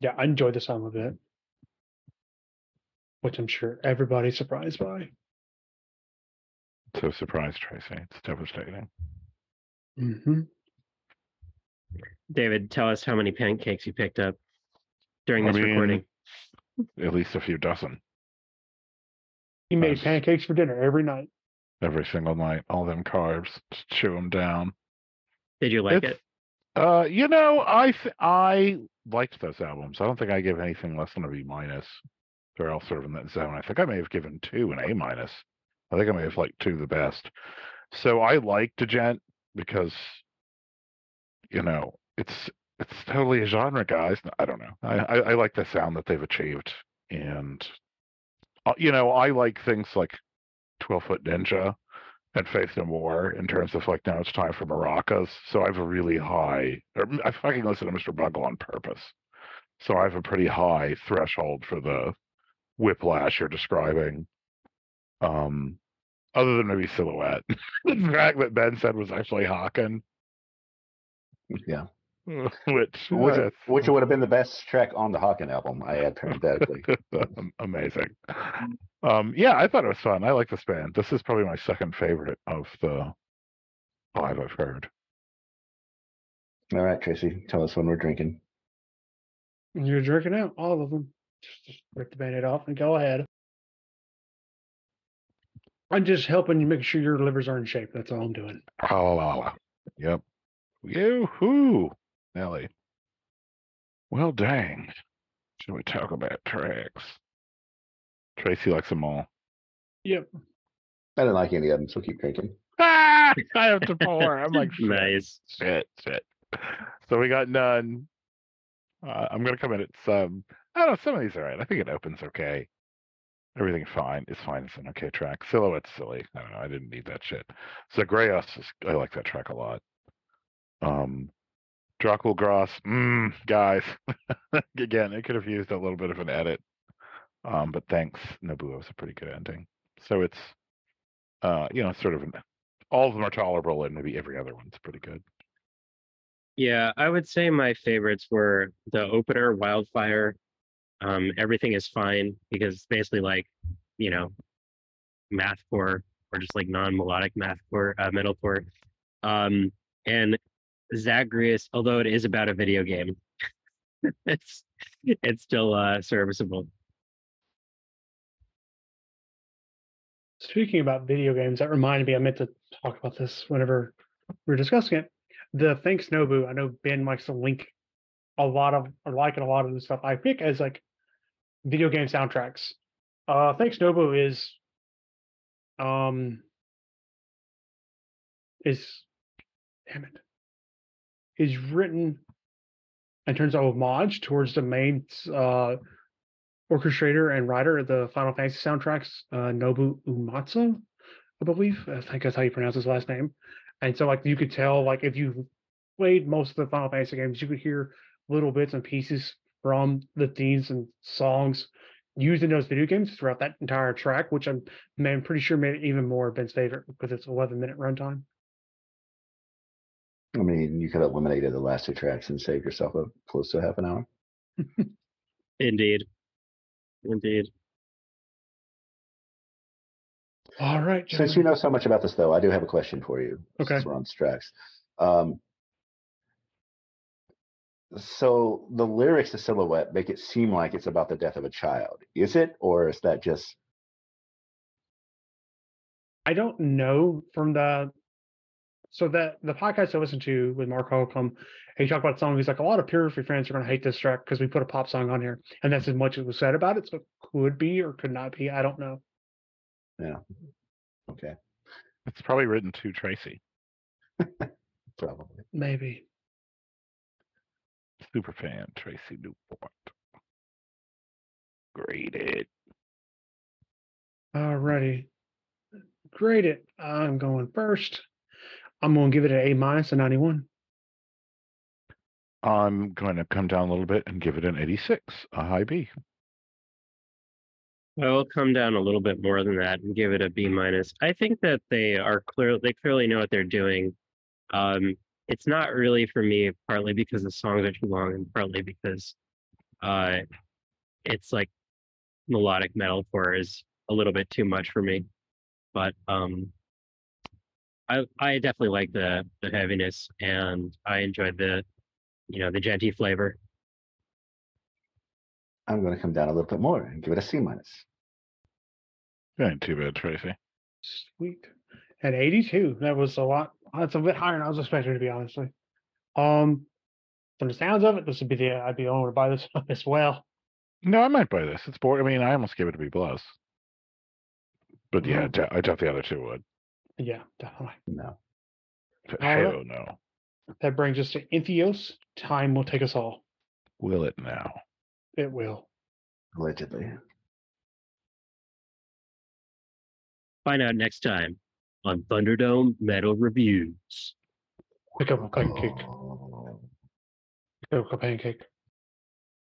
yeah, 0.00 0.14
I 0.16 0.24
enjoyed 0.24 0.54
the 0.54 0.60
sound 0.60 0.86
of 0.86 0.94
it, 0.96 1.14
which 3.22 3.38
I'm 3.38 3.46
sure 3.46 3.80
everybody's 3.82 4.36
surprised 4.36 4.78
by. 4.78 5.08
So 7.00 7.10
surprised, 7.10 7.58
Tracey. 7.58 7.96
It's 8.10 8.20
devastating. 8.22 8.88
hmm 9.98 10.40
David, 12.30 12.70
tell 12.70 12.88
us 12.90 13.04
how 13.04 13.14
many 13.14 13.30
pancakes 13.32 13.86
you 13.86 13.92
picked 13.92 14.18
up 14.18 14.34
during 15.26 15.44
I 15.44 15.52
this 15.52 15.56
mean, 15.56 15.70
recording. 15.70 16.04
At 17.00 17.14
least 17.14 17.34
a 17.34 17.40
few 17.40 17.56
dozen 17.56 18.00
He 19.70 19.76
made 19.76 19.96
Nice. 19.96 20.02
pancakes 20.02 20.44
for 20.44 20.54
dinner 20.54 20.82
every 20.82 21.02
night. 21.02 21.28
Every 21.82 22.06
single 22.12 22.34
night. 22.34 22.62
All 22.70 22.84
them 22.84 23.04
carbs, 23.04 23.48
just 23.72 23.88
chew 23.90 24.14
them 24.14 24.30
down. 24.30 24.72
Did 25.60 25.72
you 25.72 25.82
like 25.82 25.96
it's- 25.96 26.12
it? 26.12 26.20
Uh, 26.74 27.04
you 27.08 27.26
know, 27.26 27.64
I 27.66 27.92
th- 27.92 28.14
I 28.20 28.78
liked 29.10 29.40
those 29.40 29.58
albums. 29.62 29.98
I 29.98 30.04
don't 30.04 30.18
think 30.18 30.30
I 30.30 30.42
gave 30.42 30.60
anything 30.60 30.94
less 30.94 31.10
than 31.14 31.24
a 31.24 31.28
B 31.28 31.42
minus. 31.42 31.86
They're 32.58 32.70
all 32.70 32.82
sort 32.82 33.00
of 33.00 33.06
in 33.06 33.12
that 33.14 33.30
zone. 33.30 33.54
I 33.54 33.62
think 33.66 33.78
I 33.80 33.86
may 33.86 33.96
have 33.96 34.10
given 34.10 34.38
two 34.42 34.72
an 34.72 34.78
A 34.80 34.94
minus. 34.94 35.30
I 35.90 35.96
think 35.96 36.10
I 36.10 36.12
may 36.12 36.22
have 36.24 36.36
liked 36.36 36.58
two 36.60 36.76
the 36.76 36.86
best. 36.86 37.30
So 37.92 38.20
I 38.20 38.36
liked 38.36 38.76
Degent 38.76 39.20
because, 39.54 39.94
you 41.50 41.62
know, 41.62 41.94
it's 42.18 42.50
it's 42.78 43.04
totally 43.06 43.40
a 43.40 43.46
genre, 43.46 43.84
guys. 43.86 44.18
I 44.38 44.44
don't 44.44 44.60
know. 44.60 44.76
I 44.82 44.98
I, 44.98 45.16
I 45.30 45.34
like 45.34 45.54
the 45.54 45.64
sound 45.72 45.96
that 45.96 46.04
they've 46.04 46.22
achieved, 46.22 46.74
and 47.10 47.66
uh, 48.66 48.74
you 48.76 48.92
know, 48.92 49.12
I 49.12 49.30
like 49.30 49.58
things 49.64 49.86
like 49.94 50.12
Twelve 50.80 51.04
Foot 51.04 51.24
Ninja 51.24 51.74
and 52.34 52.46
Faith 52.48 52.70
No 52.76 52.84
More 52.84 53.30
in 53.32 53.46
terms 53.46 53.74
of 53.74 53.86
like 53.88 54.02
now 54.06 54.18
it's 54.18 54.32
time 54.32 54.52
for 54.52 54.66
maracas. 54.66 55.28
So 55.50 55.62
I 55.62 55.66
have 55.66 55.78
a 55.78 55.84
really 55.84 56.18
high, 56.18 56.80
or 56.94 57.06
I 57.24 57.30
fucking 57.30 57.64
listen 57.64 57.86
to 57.86 57.92
Mr. 57.92 58.14
Bungle 58.14 58.44
on 58.44 58.56
purpose. 58.56 59.00
So 59.80 59.96
I 59.96 60.04
have 60.04 60.14
a 60.14 60.22
pretty 60.22 60.46
high 60.46 60.94
threshold 61.06 61.64
for 61.68 61.80
the 61.80 62.12
whiplash 62.78 63.40
you're 63.40 63.48
describing. 63.48 64.26
Um, 65.20 65.78
other 66.34 66.58
than 66.58 66.66
maybe 66.66 66.86
Silhouette, 66.96 67.42
the 67.84 67.94
track 68.10 68.36
that 68.38 68.54
Ben 68.54 68.76
said 68.80 68.94
was 68.94 69.10
actually 69.10 69.44
Hawken, 69.44 70.02
Yeah. 71.66 71.86
which 72.66 73.08
Which, 73.10 73.38
uh, 73.38 73.50
which 73.66 73.88
would 73.88 74.02
have 74.02 74.08
been 74.08 74.20
the 74.20 74.26
best 74.26 74.66
track 74.66 74.90
on 74.96 75.12
the 75.12 75.18
Hawken 75.18 75.48
album, 75.48 75.82
I 75.86 75.98
add 75.98 76.16
parenthetically. 76.16 76.82
Amazing. 77.60 78.16
Um, 79.04 79.32
yeah, 79.36 79.56
I 79.56 79.68
thought 79.68 79.84
it 79.84 79.88
was 79.88 79.98
fun. 79.98 80.24
I 80.24 80.32
like 80.32 80.50
this 80.50 80.64
band. 80.64 80.94
This 80.94 81.12
is 81.12 81.22
probably 81.22 81.44
my 81.44 81.54
second 81.56 81.94
favorite 81.94 82.38
of 82.48 82.66
the 82.80 83.12
five 84.16 84.40
I've 84.40 84.50
heard. 84.50 84.88
All 86.74 86.80
right, 86.80 87.00
Tracey, 87.00 87.44
tell 87.48 87.62
us 87.62 87.76
when 87.76 87.86
we're 87.86 87.96
drinking. 87.96 88.40
And 89.76 89.86
you're 89.86 90.02
drinking 90.02 90.34
out 90.34 90.52
all 90.58 90.82
of 90.82 90.90
them. 90.90 91.12
Just, 91.42 91.64
just 91.64 91.78
rip 91.94 92.10
the 92.10 92.16
band-aid 92.16 92.42
off 92.42 92.66
and 92.66 92.76
go 92.76 92.96
ahead. 92.96 93.24
I'm 95.92 96.04
just 96.04 96.26
helping 96.26 96.60
you 96.60 96.66
make 96.66 96.82
sure 96.82 97.00
your 97.00 97.20
livers 97.20 97.46
are 97.46 97.58
in 97.58 97.66
shape. 97.66 97.90
That's 97.94 98.10
all 98.10 98.22
I'm 98.22 98.32
doing. 98.32 98.62
Oh, 98.90 99.14
la, 99.14 99.34
la. 99.34 99.52
yep. 99.96 100.20
Yoo-hoo, 100.82 101.90
Nelly. 102.36 102.68
Well, 104.10 104.30
dang. 104.30 104.92
Should 105.62 105.74
we 105.74 105.82
talk 105.84 106.10
about 106.10 106.38
tracks? 106.46 107.02
Tracey 108.38 108.70
likes 108.70 108.90
them 108.90 109.02
all. 109.04 109.26
Yep. 110.04 110.28
I 111.16 111.22
didn't 111.22 111.34
like 111.34 111.54
any 111.54 111.70
of 111.70 111.80
them, 111.80 111.88
so 111.88 112.00
keep 112.00 112.20
drinking. 112.20 112.50
Ah, 112.78 113.32
I 113.56 113.66
have 113.68 113.80
to 113.80 113.96
pour. 113.96 114.38
I'm 114.38 114.52
like, 114.52 114.70
shit, 114.74 114.86
Nice. 114.90 115.40
shit, 115.48 115.88
shit. 116.04 116.22
So 117.08 117.18
we 117.18 117.26
got 117.30 117.48
none. 117.48 118.06
Uh, 119.04 119.28
I'm 119.30 119.42
gonna 119.42 119.56
come 119.56 119.72
in 119.72 119.80
at 119.80 119.88
some. 120.04 120.44
I 120.74 120.80
don't 120.80 120.90
know. 120.90 120.96
Some 121.02 121.14
of 121.14 121.22
these 121.22 121.34
are 121.36 121.42
right. 121.42 121.58
I 121.58 121.64
think 121.64 121.80
it 121.80 121.88
opens 121.88 122.22
okay. 122.22 122.68
Everything 123.58 123.86
fine. 123.94 124.26
It's 124.28 124.40
fine. 124.44 124.64
It's 124.64 124.76
an 124.76 124.88
okay 124.90 125.08
track. 125.08 125.38
Silhouette's 125.50 125.88
silly. 125.96 126.22
I 126.36 126.40
don't 126.42 126.50
know. 126.50 126.58
I 126.58 126.68
didn't 126.68 126.90
need 126.90 127.06
that 127.06 127.22
shit. 127.24 127.46
Zagreus 127.96 128.44
is. 128.58 128.66
I 128.86 128.92
like 128.92 129.12
that 129.14 129.24
track 129.24 129.48
a 129.48 129.54
lot. 129.54 129.80
Um, 130.82 131.30
Dracul 132.02 132.36
Gras. 132.36 132.70
Mm, 132.86 133.32
guys, 133.46 133.82
again, 134.78 135.12
it 135.12 135.24
could 135.24 135.34
have 135.34 135.48
used 135.48 135.70
a 135.70 135.78
little 135.78 135.96
bit 135.96 136.10
of 136.10 136.18
an 136.18 136.28
edit. 136.28 136.60
Um, 137.44 137.70
but 137.72 137.84
thanks, 137.88 138.20
Nobuo 138.44 138.78
was 138.78 138.86
a 138.90 138.94
pretty 138.94 139.14
good 139.14 139.28
ending. 139.28 139.66
So 140.06 140.22
it's, 140.22 140.38
uh, 141.42 141.68
you 141.72 141.82
know, 141.82 141.92
sort 141.92 142.14
of 142.14 142.22
an, 142.22 142.32
all 142.90 143.08
of 143.08 143.14
them 143.14 143.24
are 143.24 143.30
tolerable, 143.30 143.84
and 143.84 143.94
maybe 143.94 144.16
every 144.16 144.38
other 144.38 144.54
one's 144.54 144.74
pretty 144.82 144.98
good. 144.98 145.22
Yeah, 146.56 146.92
I 146.96 147.08
would 147.08 147.28
say 147.28 147.50
my 147.50 147.74
favorites 147.74 148.26
were 148.30 148.72
the 148.92 149.04
opener, 149.08 149.54
Wildfire. 149.54 150.34
Um, 151.02 151.30
everything 151.36 151.74
is 151.74 151.86
fine 151.86 152.34
because 152.50 152.74
it's 152.74 152.86
basically 152.88 153.20
like, 153.20 153.46
you 153.98 154.10
know, 154.10 154.32
mathcore 155.32 156.00
or 156.32 156.38
just 156.38 156.54
like 156.54 156.68
non-melodic 156.68 157.34
mathcore, 157.34 157.92
uh, 157.98 158.10
metalcore. 158.10 158.64
Um, 159.22 159.70
and 160.06 160.38
Zagreus, 160.94 161.68
although 161.72 161.98
it 161.98 162.06
is 162.06 162.24
about 162.24 162.48
a 162.48 162.54
video 162.54 162.82
game, 162.82 163.16
it's 164.26 164.64
it's 165.04 165.42
still 165.42 165.74
uh, 165.74 166.00
serviceable. 166.00 166.66
Speaking 170.40 170.80
about 170.80 171.06
video 171.06 171.34
games, 171.34 171.58
that 171.58 171.70
reminded 171.70 172.06
me 172.06 172.14
I 172.14 172.18
meant 172.18 172.36
to 172.36 172.48
talk 172.82 172.98
about 172.98 173.16
this 173.16 173.44
whenever 173.48 173.94
we 174.28 174.52
were 174.52 174.56
discussing 174.56 174.98
it. 174.98 175.10
The 175.54 175.76
Thanks 175.82 176.08
Nobuo, 176.10 176.48
I 176.48 176.52
know 176.52 176.74
Ben 176.84 177.04
likes 177.04 177.26
to 177.26 177.32
link 177.32 177.66
a 178.38 178.44
lot 178.44 178.74
of 178.74 178.86
or 179.04 179.12
liking 179.12 179.42
a 179.42 179.46
lot 179.46 179.64
of 179.64 179.72
the 179.72 179.80
stuff 179.80 180.00
I 180.04 180.16
pick 180.16 180.42
as 180.42 180.60
like 180.60 180.82
video 181.64 181.88
game 181.88 182.06
soundtracks. 182.06 182.72
Uh 183.26 183.54
Thanks 183.54 183.78
Nobuo 183.78 184.28
is 184.28 184.52
um 185.78 186.42
is 188.64 189.02
damn 189.88 190.04
it 190.04 190.25
is 191.38 191.56
written 191.58 192.18
in 193.26 193.34
terms 193.34 193.54
of 193.54 193.64
homage 193.64 194.20
towards 194.20 194.54
the 194.54 194.62
main 194.62 195.04
uh 195.32 195.76
orchestrator 196.70 197.36
and 197.36 197.48
writer 197.48 197.78
of 197.78 197.86
the 197.86 198.10
Final 198.12 198.32
Fantasy 198.32 198.58
soundtracks, 198.58 199.08
uh, 199.32 199.52
Nobuo 199.52 199.98
Uematsu, 200.06 200.80
I 201.40 201.44
believe. 201.44 201.78
I 201.88 202.00
think 202.00 202.22
that's 202.22 202.36
how 202.36 202.42
you 202.42 202.50
pronounce 202.50 202.74
his 202.74 202.86
last 202.86 203.08
name. 203.08 203.34
And 203.80 203.96
so, 203.96 204.06
like, 204.06 204.22
you 204.24 204.36
could 204.36 204.52
tell, 204.52 204.82
like, 204.82 205.04
if 205.04 205.16
you 205.16 205.46
played 205.98 206.26
most 206.26 206.50
of 206.50 206.56
the 206.56 206.66
Final 206.66 206.88
Fantasy 206.88 207.16
games, 207.16 207.40
you 207.40 207.48
could 207.48 207.58
hear 207.58 207.92
little 208.28 208.50
bits 208.50 208.74
and 208.74 208.82
pieces 208.82 209.34
from 209.62 210.02
the 210.16 210.28
themes 210.28 210.70
and 210.70 210.86
songs 211.02 211.68
used 212.16 212.42
in 212.42 212.50
those 212.50 212.66
video 212.66 212.86
games 212.86 213.14
throughout 213.14 213.40
that 213.40 213.56
entire 213.60 213.92
track, 213.92 214.32
which 214.32 214.48
I'm, 214.48 214.62
man, 214.96 215.22
pretty 215.22 215.40
sure 215.40 215.56
made 215.56 215.76
it 215.76 215.84
even 215.84 216.08
more 216.08 216.30
Ben's 216.30 216.52
favorite 216.52 216.86
because 216.86 217.12
it's 217.12 217.26
11 217.26 217.60
minute 217.60 217.78
runtime. 217.78 218.22
I 220.36 220.42
mean, 220.42 220.80
you 220.80 220.90
could 220.90 221.00
have 221.00 221.10
eliminated 221.10 221.52
the 221.52 221.60
last 221.60 221.86
two 221.86 221.94
tracks 221.94 222.30
and 222.30 222.40
saved 222.40 222.64
yourself 222.64 222.94
a 222.94 223.04
close 223.28 223.50
to 223.52 223.60
half 223.60 223.78
an 223.78 223.84
hour. 223.86 224.06
Indeed. 225.58 226.04
Indeed. 227.04 227.46
All 230.60 230.82
right. 230.82 231.04
Since 231.08 231.36
you 231.36 231.42
know 231.42 231.54
so 231.54 231.70
much 231.70 231.86
about 231.86 232.02
this, 232.02 232.14
though, 232.14 232.32
I 232.32 232.40
do 232.40 232.50
have 232.50 232.62
a 232.62 232.66
question 232.66 233.02
for 233.02 233.20
you. 233.20 233.38
Okay. 233.60 233.80
We're 233.84 233.94
on 233.94 234.04
tracks. 234.04 234.50
Um, 234.98 235.40
so 237.96 238.66
the 238.72 238.86
lyrics 238.86 239.30
to 239.30 239.38
Silhouette 239.38 239.94
make 239.94 240.10
it 240.10 240.18
seem 240.18 240.52
like 240.52 240.74
it's 240.74 240.86
about 240.86 241.08
the 241.08 241.16
death 241.16 241.36
of 241.36 241.44
a 241.44 241.50
child. 241.50 241.98
Is 242.14 242.36
it, 242.36 242.56
or 242.60 242.88
is 242.88 242.98
that 243.02 243.22
just 243.22 243.54
I 246.24 246.34
don't 246.34 246.58
know 246.58 247.22
from 247.32 247.52
the 247.52 247.92
so 248.96 249.08
that 249.08 249.36
the 249.42 249.52
podcast 249.52 249.94
I 249.94 249.98
listened 249.98 250.22
to 250.22 250.54
with 250.56 250.70
Mark 250.70 250.88
Holcomb, 250.88 251.36
he 251.76 251.86
talked 251.86 252.02
about 252.02 252.14
the 252.14 252.20
song. 252.20 252.38
He's 252.38 252.48
like, 252.48 252.60
a 252.60 252.62
lot 252.62 252.80
of 252.80 252.86
Periphery 252.86 253.24
fans 253.24 253.50
are 253.50 253.52
going 253.52 253.64
to 253.64 253.70
hate 253.70 253.84
this 253.84 253.98
track 253.98 254.24
because 254.24 254.40
we 254.40 254.46
put 254.46 254.62
a 254.62 254.66
pop 254.66 254.88
song 254.88 255.10
on 255.10 255.20
here, 255.20 255.38
and 255.62 255.70
that's 255.70 255.86
as 255.86 255.94
much 255.94 256.16
as 256.16 256.24
was 256.24 256.38
said 256.38 256.54
about 256.54 256.78
it. 256.78 256.88
So 256.88 256.96
it 256.96 257.02
could 257.30 257.58
be 257.58 257.82
or 257.82 257.92
could 257.92 258.10
not 258.10 258.34
be. 258.34 258.48
I 258.48 258.62
don't 258.62 258.78
know. 258.78 259.02
Yeah. 259.98 260.16
Okay? 261.10 261.34
It's 262.06 262.22
probably 262.22 262.46
written 262.46 262.72
to 262.82 262.92
Tracey. 262.92 263.42
Probably. 264.98 265.44
Maybe. 265.52 266.06
Super 268.14 268.32
fan 268.32 268.64
Tracey 268.76 269.18
Newport. 269.20 269.72
Graded. 271.74 272.46
Alrighty. 274.34 275.08
Grade 276.12 276.46
it. 276.46 276.64
I'm 276.78 277.18
going 277.18 277.48
first. 277.54 278.00
I'm 278.86 278.94
going 278.94 279.10
to 279.10 279.16
give 279.16 279.24
it 279.24 279.32
an 279.32 279.40
A 279.40 279.52
minus, 279.52 279.90
a 279.90 279.96
91. 279.96 280.44
I'm 282.44 282.92
going 282.92 283.16
to 283.16 283.24
come 283.24 283.48
down 283.48 283.66
a 283.68 283.72
little 283.72 283.84
bit 283.84 284.04
and 284.06 284.20
give 284.20 284.38
it 284.38 284.44
an 284.44 284.56
86, 284.56 285.02
a 285.32 285.44
high 285.44 285.64
B. 285.64 285.88
I 288.00 288.06
will 288.06 288.26
come 288.26 288.52
down 288.52 288.74
a 288.74 288.80
little 288.80 289.00
bit 289.00 289.20
more 289.20 289.42
than 289.42 289.56
that 289.56 289.80
and 289.80 289.96
give 289.96 290.12
it 290.12 290.22
a 290.22 290.30
B 290.30 290.46
minus. 290.46 290.92
I 291.02 291.12
think 291.14 291.40
that 291.40 291.60
they 291.68 291.96
are 291.96 292.22
clear. 292.28 292.60
They 292.60 292.74
clearly 292.74 293.08
know 293.08 293.18
what 293.18 293.28
they're 293.28 293.42
doing. 293.42 293.92
Um, 294.54 294.94
it's 295.26 295.48
not 295.48 295.74
really 295.74 296.06
for 296.06 296.22
me, 296.22 296.52
partly 296.68 296.92
because 296.92 297.24
the 297.24 297.32
songs 297.32 297.66
are 297.66 297.72
too 297.72 297.88
long, 297.88 298.14
and 298.14 298.32
partly 298.32 298.62
because 298.62 299.16
uh, 299.82 300.18
it's 301.04 301.32
like 301.32 301.50
melodic 302.28 302.72
metalcore 302.76 303.36
is 303.36 303.64
a 303.90 303.94
little 303.94 304.12
bit 304.12 304.30
too 304.30 304.44
much 304.44 304.70
for 304.70 304.80
me. 304.80 305.06
But 305.74 305.96
um, 306.06 306.52
I 307.88 308.04
I 308.18 308.34
definitely 308.38 308.68
like 308.70 308.92
the 308.92 309.24
the 309.42 309.50
heaviness, 309.50 310.08
and 310.20 310.76
I 310.84 310.98
enjoyed 311.00 311.38
the 311.38 311.64
you 312.28 312.40
know 312.40 312.50
the 312.50 312.60
djenty 312.60 312.94
flavor. 312.94 313.38
I'm 315.68 315.82
gonna 315.82 315.98
come 315.98 316.12
down 316.12 316.28
a 316.28 316.32
little 316.32 316.48
bit 316.48 316.60
more 316.60 316.82
and 316.82 317.02
give 317.02 317.12
it 317.12 317.18
a 317.18 317.22
C 317.22 317.38
minus. 317.38 317.68
Ain't 319.40 319.60
too 319.60 319.76
bad, 319.76 319.94
Tracey. 319.94 320.34
Sweet. 320.82 321.46
At 322.02 322.14
82, 322.14 322.78
that 322.80 322.96
was 322.96 323.16
a 323.16 323.22
lot. 323.22 323.52
That's 323.76 323.94
a 323.94 323.98
bit 323.98 324.16
higher 324.16 324.34
than 324.38 324.42
I 324.42 324.48
was 324.48 324.58
expecting, 324.58 324.94
to 324.94 325.00
be 325.00 325.08
honestly. 325.08 325.48
Um, 326.14 326.66
from 327.38 327.48
the 327.48 327.54
sounds 327.54 327.84
of 327.84 327.96
it, 327.98 328.06
this 328.06 328.20
would 328.20 328.28
be 328.28 328.36
the 328.36 328.52
I'd 328.52 328.76
be 328.76 328.84
the 328.84 328.92
one 328.92 329.04
to 329.06 329.12
buy 329.12 329.28
this 329.28 329.46
as 329.68 329.84
well. 329.84 330.24
No, 330.82 331.02
I 331.02 331.08
might 331.08 331.28
buy 331.28 331.44
this. 331.44 331.60
It's 331.66 331.78
boring. 331.78 332.06
I 332.06 332.08
mean, 332.08 332.22
I 332.22 332.32
almost 332.32 332.56
gave 332.56 332.68
it 332.68 332.74
a 332.74 332.78
B 332.78 332.88
plus. 332.88 333.22
But 334.92 335.04
yeah, 335.04 335.22
I 335.24 335.26
Mm. 335.28 335.32
doubt- 335.32 335.56
I 335.56 335.60
doubt 335.60 335.78
the 335.80 335.90
other 335.90 336.02
two 336.02 336.22
would. 336.22 336.44
Yeah, 336.98 337.22
definitely. 337.38 337.74
No. 337.86 338.16
F- 339.08 339.16
All 339.20 339.28
right. 339.28 339.52
Hell 339.52 339.62
no. 339.64 339.98
That 340.60 340.76
brings 340.76 340.98
us 340.98 341.10
to 341.12 341.22
Inthios. 341.32 341.92
Time 342.16 342.54
will 342.54 342.64
take 342.64 342.82
us 342.82 342.94
all. 342.94 343.24
Will 343.80 344.04
it 344.04 344.14
now? 344.18 344.52
It 345.16 345.30
will. 345.30 345.68
Allegedly. 346.38 346.90
Find 350.44 350.62
out 350.62 350.76
next 350.76 351.00
time 351.00 351.36
on 351.84 352.02
Thunderdome 352.02 352.76
Metal 352.80 353.14
Reviews. 353.14 354.14
Pick 354.98 355.10
up 355.10 355.22
a 355.22 355.28
pancake. 355.28 355.72
Oh. 355.86 356.60
Pick 357.70 357.80
up 357.80 357.92
a 357.92 357.96
pancake. 357.98 358.42